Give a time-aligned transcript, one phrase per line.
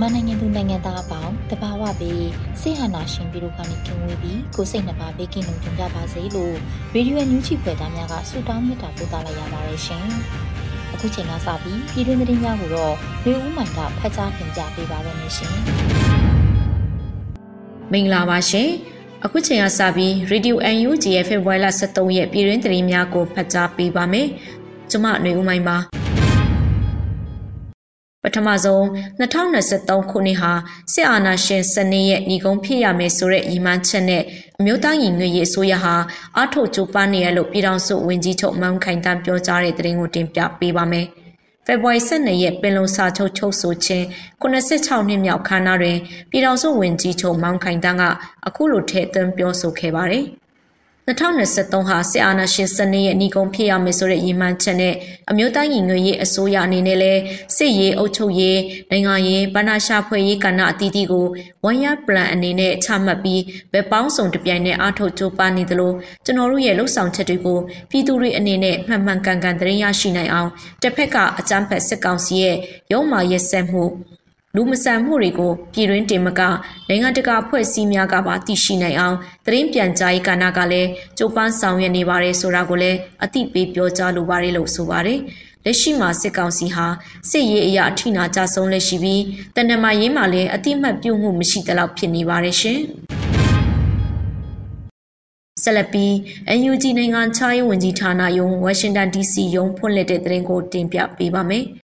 [0.00, 2.28] မြန်မာနိုင်ငံသူနိုင်ငံသားအပေါင်းတဘာဝပြီး
[2.60, 6.54] စိတ်ဟာနာရှင်ပြီးတို့ကနေကင်းဝေးပြီးကိုစိတ်နှပါဘေးကင်းလုံခြုံကြပါစေလို့
[6.94, 10.06] ရေဒီယိုညူးချီဖွယ်သားများကဆုတောင်းမြတ်တာပို့သလိုက်ရပါတယ်ရှင်။
[10.94, 12.94] အခုချိန်ကစပြီးပြည်တွင်းသတင်းများကိုတော့
[13.26, 15.54] ရေဦးမိုင်ကဖတ်ကြားတင်ပြပေးပါရမရှင်။
[17.92, 18.68] မင်္ဂလာပါရှင်။
[19.24, 24.26] အခုချိန်ကစပြီး Radio UNG ရဲ့ဖေဖော်ဝါရီလ23ရက်ပြည်တွင်းသတင်းများကိုဖတ်ကြားပေးပါမယ်။
[24.90, 25.78] ကျွန်မຫນွေဦးမိုင်ပါ။
[28.26, 28.82] ပထမဆုံး
[29.20, 30.52] 2023ခုနှစ်ဟာ
[30.92, 34.22] စစ်အာဏာရှင်စနစ်ရဲ့ညီကုန်းဖြစ်ရမယ်ဆိုတဲ့ရည်မှန်းချက်နဲ့
[34.58, 35.94] အမျိုးသားညီညွတ်ရေးအစိုးရဟာ
[36.36, 41.06] အာထုတ်ကြိုးပမ်းနေရလို့ပြည်ထောင်စုဝန်ကြီးချုပ်မောင်ခိုင်တန်းပြောကြားတဲ့သတင်းကိုတင်ပြပေးပါမယ်။
[41.66, 44.04] ဖေဖော်ဝါရီ12ရက်ပင်လုံစာချုပ်ချုပ်ဆိုခြင်း
[44.42, 45.98] 96နှစ်မြောက်ခမ်းနားတွင်
[46.30, 48.04] ပြည်ထောင်စုဝန်ကြီးချုပ်မောင်ခိုင်တန်းက
[48.46, 50.26] အခုလိုထည့်သွင်းပြောဆိုခဲ့ပါတယ်။
[51.08, 54.94] 2023ဟာစစ်အာဏာရှင်စနစ်ရဲ့ညီကုန်းဖြစ်ရမယ်ဆိုတဲ့ရည်မှန်းချက်နဲ့
[55.30, 57.20] အမျိုးသားညီညွတ်ရေးအစိုးရအနေနဲ့လည်း
[57.56, 61.26] စစ်ရေးအုပ်ချုပ်ရေးနိုင်ငံရေးဗဏ္ဍာရှာဖွေရေးကဏ္ဍအသီးသီးကို
[61.64, 63.42] ဝန်ရပလန်အနေနဲ့ချမှတ်ပြီး
[63.72, 65.92] ဗက်ပေါင်းစုံတပြိုင်နက်အားထုတ်ကြိုးပမ်းနေသလို
[66.24, 67.58] ကျွန်တော်တို့ရဲ့လှုပ်ဆောင်ချက်တွေကို
[67.90, 70.50] ပြည်သူတွေအနေနဲ့မှန်မှန်ကန်ကန်သတင်းရရှိနိုင်အောင်
[70.82, 72.56] တစ်ဖက်ကအကြမ်းဖက်စစ်ကောင်စီရဲ့
[72.92, 73.84] ရုံးမာရက်စက်မှု
[74.56, 76.40] လူမဆန်မှုတွေကိုပြည်တွင်းတင်မက
[76.88, 85.18] နိုင်ငံတကာဖွဲ့စည်းများကပါသိရှိနိုင်အောင်သတင်းပြန်ကြားရေးကဏ္ဍကလည်းကြိုးပမ်းဆောင်ရွက်နေပါတယ်ဆိုတာကိုလည်းအသိပေးပြောကြားလိုပါတယ်လို့ဆိုပါတယ်။
[85.64, 86.86] လက်ရှိမှာစစ်ကောင်စီဟာ
[87.30, 89.22] စစ်ရေးအရာအထိနာကြဆုံးလက်ရှိပြီး
[89.54, 92.78] တန်တမာရေးမှာလည်းအတိမတ်ပြုမှုမရှိသလောက်ဖြစ်နေပါတယ်ရှင်။
[95.62, 96.06] ဆလပီ
[96.68, 101.66] UNG နိုင်ငံခြားရေးဝန်ကြီးဌာနယုံဝါရှင်တန် DC ယုံဖွင့်လှစ်တဲ့သတင်းကိုတင်ပြပေးပါမယ်။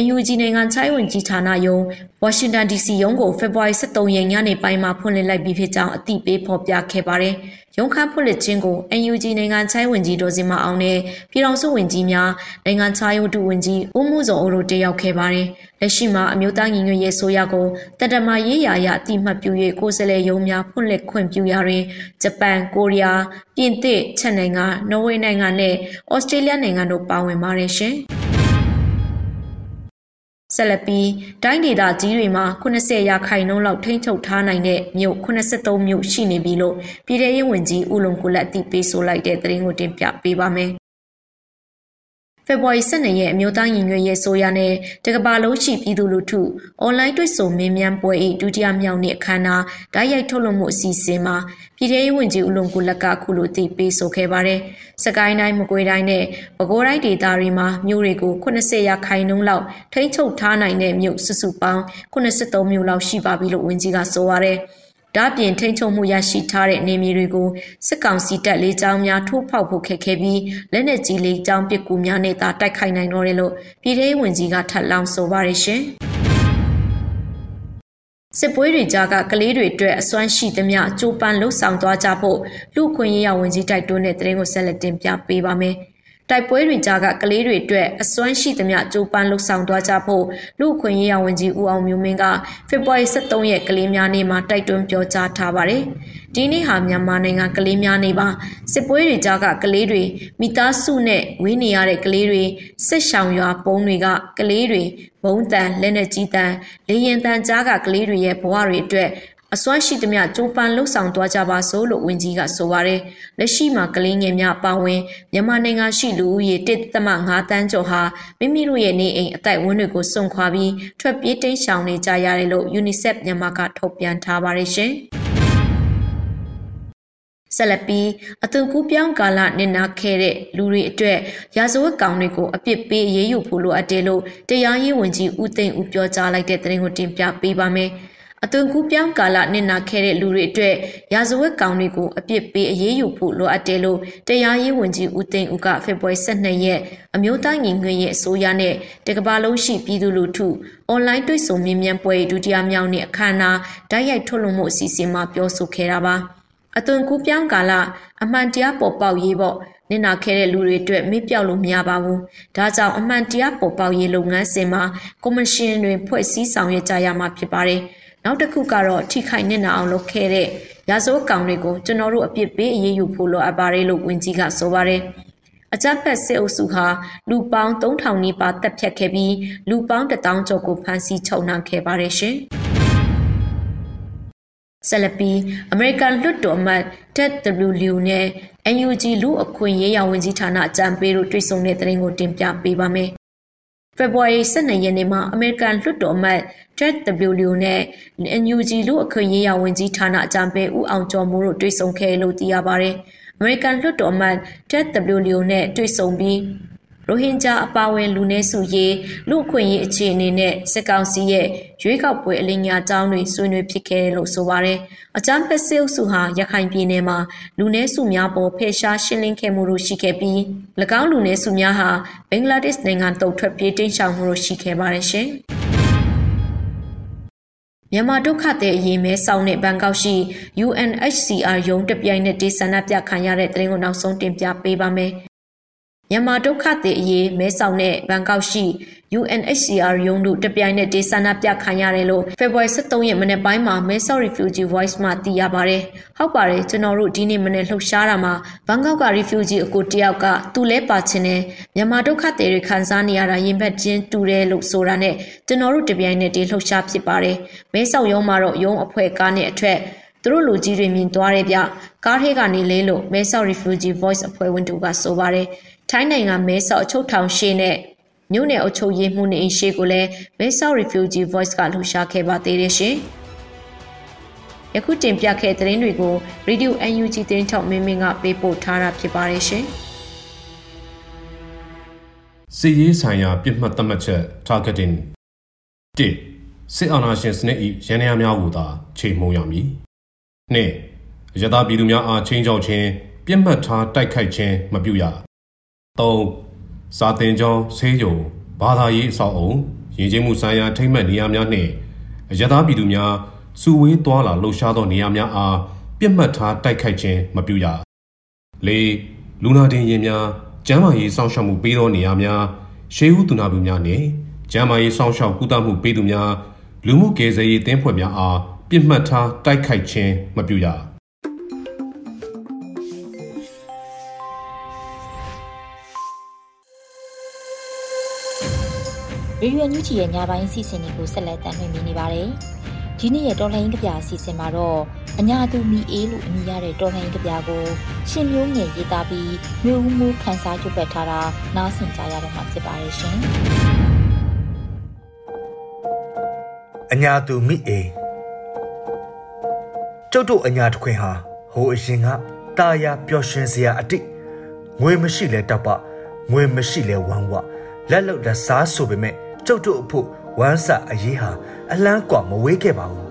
[0.00, 1.78] UNG နိုင်ငံခြားရေးဝန်ကြီးဌာနယုံ
[2.22, 7.34] ဝါရှင်တန် DC ရုံးကိုဖေဖော်ဝါရီ23ရက်ညနေပိုင်းမှာဖွင့်လှစ်လိုက်ပြီးဖြစ်ကြောင်းအသိပေးဖော်ပြခဲ့ပါတယ်။
[7.78, 8.76] ရုံးခန်းဖွင့်လှစ်ခြင်းကို
[9.10, 10.98] UNG နိုင်ငံခြားရေးဝန်ကြီးဒေါ်စင်မအောင်နဲ့
[11.30, 12.30] ပြည်ထောင်စုဝန်ကြီးများ
[12.64, 15.46] နိုင်ငံခြားရေးဝန်ဝန်ကြီးဦးမှုစောအိုတို့တက်ရောက်ခဲ့ပါတယ်။
[15.80, 17.66] လက်ရှိမှာအမျိုးသားညီညွတ်ရေးဆိုရကို
[18.00, 19.50] တတမရေးရာရအတိမတ်ပြု၍
[19.80, 21.82] ကိုယ်စားလှယ်ရုံးများဖွင့်လှစ်ခွင့်ပြုရာတွင်
[22.22, 23.20] ဂျပန်၊ကိုရီးယား၊
[23.56, 25.74] ပြင်သစ်၊ချက်နိုင်ငံ၊နော်ဝေနိုင်ငံနဲ့
[26.12, 27.96] ဩစတြေးလျနိုင်ငံတို့ပါဝင်ပါတယ်ရှင်။
[30.54, 31.08] ဆက်လက်ပြီး
[31.42, 36.74] တိုင်းဒေသကြီးတွေမှာ80ရာခိုင်နှုန်းလောက်ထိန်းချုပ်ထားနိုင်တဲ့မြို့83မြို့ရှိနေပြီလို့
[37.06, 40.81] ပြည်ထရေးဝန်ကြီးဦးလုံကိုလက်အသိပေးဆိုလိုက်တဲ့သတင်းကိုတင်ပြပေးပါမယ်
[42.46, 44.72] ဖေဖော်ဝါရီ12ရက်အမျိုးသားညီညွတ်ရေးဆိုရနဲ့
[45.04, 46.40] တကဘာလုံးရှိပြည်သူလူထု
[46.80, 49.62] အွန်လိုင်းတွေ့ဆုံမင်းမြန်းပွဲ၏ဒုတိယမြောက်နေ့အခမ်းအနား
[49.94, 51.36] ဓာတ်ရိုက်ထုတ်လွှင့်မှုအစီအစဉ်မှာ
[51.76, 54.60] ပြည်ထရေးဝန်ကြီးဦးလုံကိုလက်ကခုလိုတည်ပေးဆိုခဲ့ပါတယ်။
[55.04, 56.24] စကိုင်းတိုင်းမကွေးတိုင်းနဲ့
[56.58, 61.82] ပဲခူးတိုင်းဒေသတွေမှာမြို့တွေကို80ရာခိုင်နှုန်းလောက်ထိန်းချုပ်ထားနိုင်တဲ့မြို့စုစုပေါင်း
[62.14, 64.58] 83မြို့လောက်ရှိပါပြီလို့ဝန်ကြီးကဆိုပါတယ်။
[65.16, 67.48] ဒါ့ပြင်ထိန်းချုပ်မှုရရှိထားတဲ့နေမြေတွေကို
[67.86, 70.40] စစ်ကောင်စီတပ်လေးကြောင်းများထိုးဖောက်ဖို့ခက်ခဲပြီး
[70.72, 73.52] လက်နက်ကြီးလေးကြောင်းပစ်ကူများနဲ့သာတိုက်ခိုက်နိုင်တော့တယ်လို့
[73.82, 75.82] ပြည်ထောင်ဝင်ကြီးကထပ်လောင်းဆိုပါရရှင်
[78.38, 82.38] စစ်ပွဲတွေကြားကကလေးတွေအတွက်အစွမ်းရှိသမျှကြိုးပမ်းလှုပ်ဆောင်သွားကြဖို့
[82.74, 85.76] လူခွင့်ရေးရဝန်ကြီးတိုက်တွန်းတဲ့သတင်းကိုဆက်လက်တင်ပြပေးပါမယ်။
[86.32, 90.24] တိုက်ပွဲတွေကြားကကလေးတွေအတွက်အစွမ်းရှိသမျှကြိုးပမ်းလှုပ်ဆောင်သွားကြဖို့
[90.60, 92.24] လူခွင့်ရေးရဝန်ကြီးဦးအောင်မျိုးမင်းက
[92.68, 95.82] ဖေဖော်ဝါရီ23ရက်ကလေးများနေ့မှာတိုက်တွန်းပြောကြားထားပါတယ်။
[96.34, 98.28] ဒီနေ့ဟာမြန်မာနိုင်ငံကလေးများနေ့ပါ
[98.72, 100.02] စစ်ပွဲတွေကြားကကလေးတွေ
[100.40, 102.42] မိသားစုနဲ့ဝေးနေရတဲ့ကလေးတွေ
[102.86, 104.06] စစ်ဆောင်ရွာပုံးတွေက
[104.38, 104.82] ကလေးတွေ
[105.24, 106.52] ဘုံတန်လက်နက်ကြီးတန်
[106.88, 109.08] လေရင်တန်ကြားကကလေးတွေရဲ့ဘဝတွေအတွက်
[109.54, 113.00] အစွမ်းရှိသမျှကြိုးပမ်းလှုပ်ဆောင်သွားကြပါစို့လို့ဝန်ကြီးကဆိုပါရယ်
[113.38, 115.00] လက်ရှိမှာကလေးငယ်များပါဝင်
[115.32, 116.56] မြန်မာနိုင်ငံရှိလူဦးရေ
[116.98, 118.02] 1.5တန်းကျော်ဟာ
[118.38, 124.92] မိမိတို့ရဲ့နေအိမ်အတိုက်ဝန်းတွေကိုစွန့်ခွာပြီးထွက်ပြေးတိမ်းရှောင်နေကြရတယ်လို့ UNICEF မြန်မာကထုတ်ပြန်ထားပါရယ်ရှင်
[127.56, 128.08] ဆက်လက်ပြီး
[128.44, 131.18] အသွင်ကူးပြောင်းကာလနင်နာခဲ့တဲ့လူတွေအတွက်
[131.56, 137.92] ရာဇဝတ်ကောင်တွေကိုအပြစ်ပေးအရေးယူဖို့လိုအပ်တယ်လို့တရားရေးဝန်ကြီးဦးသိန်းဦးပြောကြားလိုက်တဲ့သတင်းကိုတင်ပြပေးပါမယ်။
[138.44, 140.74] အသွင်ကူးပြောင်းကာလနစ်နာခဲ့တဲ့လူတွေအတွက်
[141.14, 143.98] ရာဇဝတ်ကောင်တွေကိုအပြစ်ပေးအရေးယူဖို့လိုအပ်တယ်လို့
[144.28, 146.80] တရားရေးဝန်ကြီးဦးသိန်းဦးကဖေဖော်ဝါရီ12ရက်
[147.14, 148.74] အမျိုးသားညီညွတ်ရေးအစိုးရနဲ့
[149.06, 150.46] တကဘာလုံးရှိပြည်သူလူထု
[150.88, 153.58] အွန်လိုင်းတွေ့ဆုံမြင်မြန်ပွဲဒုတိယမြောက်နေ့အခမ်းအနား
[153.90, 156.14] ဓာတ်ရိုက်ထုတ်လွှင့်မှုအစီအစဉ်မှာပြောဆိုခဲ့တာပါ။
[156.78, 157.72] အသွင်ကူးပြောင်းကာလ
[158.22, 159.56] အမှန်တရားပေါ်ပေါက်ရေးပေါ့
[159.90, 162.18] နင်နာခဲ့တဲ့လူတွေအတွက်မေ့ပြောက်လို့မရပါဘူး။
[162.56, 164.82] ဒါကြောင့်အမှန်တရားပေါ်ပေါက်ရေးလုပ်ငန်းစဉ်မှာ
[165.22, 167.82] ကော်မရှင်တွေဖွဲ့စည်းဆောင်ရွက်ကြရမှာဖြစ်ပါတယ်။
[168.24, 170.48] နောက်တစ်ခုကတော့ထိခိုက်နစ်နာအောင်လုပ်ခဲ့တဲ့
[170.90, 175.00] ရာဇဝတ်ကောင်တွေကိုကျွန်တော်တို့အပြစ်ပေးအရေးယူဖို့လိုအပ်ပါတယ်လို့ဝန်ကြီးကဆိုပါတယ်။
[175.74, 176.86] အကြမ်းဖက်စစ်အုပ်စုဟာ
[177.30, 179.34] လူပေါင်း3000နီးပါးတပ်ဖြတ်ခဲ့ပြီး
[179.68, 182.34] လူပေါင်း1000ကျော်ကိုဖမ်းဆီးချုပ်နှောင်ခဲ့ပါတယ်ရှင်။
[184.88, 185.38] ဆက်လက်ပြီး
[185.72, 186.82] အမေရိကန်လွှတ်တော်အမတ်
[187.16, 187.32] Ted
[187.90, 187.92] W.
[188.08, 188.26] နဲ့
[188.74, 193.10] NUG လူအခွင့်ရေးရာဝန်ကြီးဌာနအကြံပေးတို့တွေ့ဆုံတဲ့သတင်းကိုတင်ပြပေးပါမယ်။
[193.98, 196.40] ဖေဖော်ဝါရီ12ရက်နေ့မှာအမေရိကန်လွှတ်တော်အမတ်
[196.78, 196.94] Ted
[197.38, 197.50] W.
[197.64, 197.80] နဲ့
[198.42, 202.94] NUG လူအခွင့်ရေးရာဝန်ကြီးဌာနအကြံပေးဦးအောင်ကျော်မိုးတို့တွေ့ဆုံခဲ့လို့သိရပါတယ်။
[203.38, 204.36] အမေရိကန်လွှတ်တော်အမတ်
[204.70, 204.86] Ted
[205.34, 205.38] W.
[205.50, 206.38] နဲ့တွေ့ဆုံပြီး
[207.08, 208.94] ရိုဟင်ဂျာအပါအဝင်လူနည်းစုရေး
[209.28, 211.46] လူအခွင့်အရေးအခြေအနေနဲ့စစ်ကောင်စီရဲ့
[211.82, 214.78] ရွေးကောက်ပွဲအလင်းညာကြောင်းတွေဆွေးနွေးဖြစ်ခဲ့တယ်လို့ဆိုပါတယ်။
[215.18, 217.18] အကြမ်းဖက်စစ်အုပ်စုဟာရခိုင်ပြည်နယ်မှာ
[217.58, 220.38] လူနည်းစုများပေါ်ဖယ်ရှားရှင်းလင်းခဲ့မှုတို့ရှိခဲ့ပြီး၎
[221.00, 221.90] င်းလူနည်းစုများဟာ
[222.30, 225.26] ဘင်္ဂလားဒေ့ရှ်နိုင်ငံတုံထွက်ပြေးတိမ်းရှောင်မှုတို့ရှိခဲ့ပါတယ်ရှင်။
[227.92, 230.14] မြန်မာဒုက္ခသည်အရေးမဲဆောင်တဲ့ဘန်ကောက်ရှိ
[230.66, 235.12] UNHCR ရုံးတပြိုင်နက်တည်ဆန္ဒပြခံရတဲ့တဲ့ရင်ကိုနောက်ဆုံးတင်ပြပေးပါမယ်။
[236.14, 238.64] မြန်မာဒုက္ခသည်အရေးမဲဆောင်တဲ့ဘန်ကောက်ရှိ
[239.18, 245.82] UNHCR ရုံးတို့တပြိုင်နက်တည်းဆန္ဒပြခံရတယ်လို့ February 23ရက်မနေ့ပိုင်းမှာ Mesa Refugee Voice မှသိရပါတယ်။
[246.18, 248.34] ဟုတ်ပါတယ်ကျွန်တော်တို့ဒီနေ့မနေ့လှုပ်ရှားတာမှာ
[248.68, 251.40] ဘန်ကောက်က refugee အကိုတယောက်ကသူ့လဲပါချင်းနဲ့
[251.76, 255.14] မြန်မာဒုက္ခသည်တွေခံစားနေရတာရင်ဘတ်ချင်းတူတယ်လို့ဆိုတာနဲ့
[255.46, 257.36] ကျွန်တော်တို့တပြိုင်နက်တည်းလှုပ်ရှားဖြစ်ပါတယ်။
[257.72, 259.80] မဲဆောက်ရုံးမှာတော့ရုံးအဖွဲ့ကားနဲ့အထက်
[260.24, 261.56] သူတို့လူကြီးတွေမြင်သွားတဲ့ဗျ
[262.06, 265.46] ကားထဲကနေလဲလို့မဲဆောက် refugee voice အဖွဲ့ဝင်တို့ကဆိုပါတယ်
[265.90, 267.76] ထိုင်းနိုင်ငံမဲဆောက်အချုပ်ထောင်ရှေ့နဲ့
[268.32, 270.08] မြို့နယ်အုပ်ချုပ်ရေးမှူးနေအိမ်ရှေ့ကိုလည်း
[270.38, 272.94] မဲဆောက် refugee voice ကလှူရှားခဲ့ပါသေးတယ်ရှင်
[274.74, 276.14] ယခုတင်ပြခဲ့တဲ့သတင်းတွေကို
[276.48, 276.70] Radio
[277.00, 279.64] UNG သတင်းထောက်မင်းမင်းကပေးပို့ထားတာဖြစ်ပါတယ်ရှင်
[282.58, 284.94] စီရေးဆိုင်ရာပြစ်မှတ်သတ်မှတ်ချက် targeting
[285.98, 288.66] 1စစ်အာဏာရှင်စနစ်၏ရန်ရာများကိုသာ
[288.98, 289.66] ချိန်မှုံရမည်
[290.54, 292.86] 2ရသပြည်သူများအားချင်းချောက်ခြင်း
[293.26, 295.04] ပြစ်မှတ်ထားတိုက်ခိုက်ခြင်းမပြုရ
[296.00, 298.16] 3စာတင်ကျောင်းဆေးရုံ
[298.60, 299.50] ဘာသာရေးအဆောက်အုံ
[299.96, 301.70] ရင်းချင်းမှုဆိုင်ရာထိမ့်မှတ်နေရာများနှင့်
[302.32, 303.12] အရသာပြည်သူများ
[303.60, 305.56] စုဝေးသွားလာလှုပ်ရှားသောနေရာများအား
[305.98, 307.66] ပြစ်မှတ်ထားတိုက်ခိုက်ခြင်းမပြုရ
[308.66, 308.70] ၄
[309.42, 310.24] လူနာတင်ရင်များ
[310.66, 312.42] ကျန်းမာရေးစောင့်ရှောက်မှုပေးသောနေရာများ
[312.96, 314.04] ရှေးဦးသူနာပြုများနှင့်
[314.52, 316.30] ကျန်းမာရေးစောင့်ရှောက်ကုသမှုပေးသူများ
[316.86, 320.68] လူမှုကယ်ဆယ်ရေးတင်းဖွဲ့များအားပြစ်မှတ်ထားတိုက်ခိုက်ခြင်းမပြုရ
[329.44, 332.28] ရေရွယ်ညူချီရဲ့ညပိုင်းစီစဉ်တွေကိုဆက်လက်တင်ပြနေပါတယ်။
[332.98, 334.80] ဒီနေ့ရဲ့တော်လှန်ရေးကြပြအစီအစဉ်မှာတော့
[335.20, 337.64] အညာသူမီအေးလို့အမည်ရတဲ့တော်လှန်ရေးကြပြကို
[338.10, 339.32] ရှင်မျိုးငယ်ရေးသားပြီး
[339.64, 341.20] မျိုးဦးမှုခန်းစားကြွက်ထားတာ
[341.56, 343.16] နားဆင်ကြရတော့မှာဖြစ်ပါတယ်ရှင်။
[346.92, 347.88] အညာသူမီအေး
[350.12, 351.12] ကျုပ်တို့အညာတခွင်ဟာ
[351.52, 352.06] ဟိုအရင်က
[352.58, 354.04] တာယာပျော်ရွှင်စရာအတိတ်
[354.82, 355.66] ငွေမရှိလဲတပ်ပ
[356.32, 357.32] ငွေမရှိလဲဝမ်းဝ
[357.90, 359.14] လက်လုတ်လက်စားဆိုပေမဲ့
[359.46, 360.06] ကျုပ်တို့အဖို့
[360.38, 361.30] ဝမ်းစာအရေးဟာ
[361.72, 363.08] အလန်းကွာမဝေးခဲ့ပါဘူး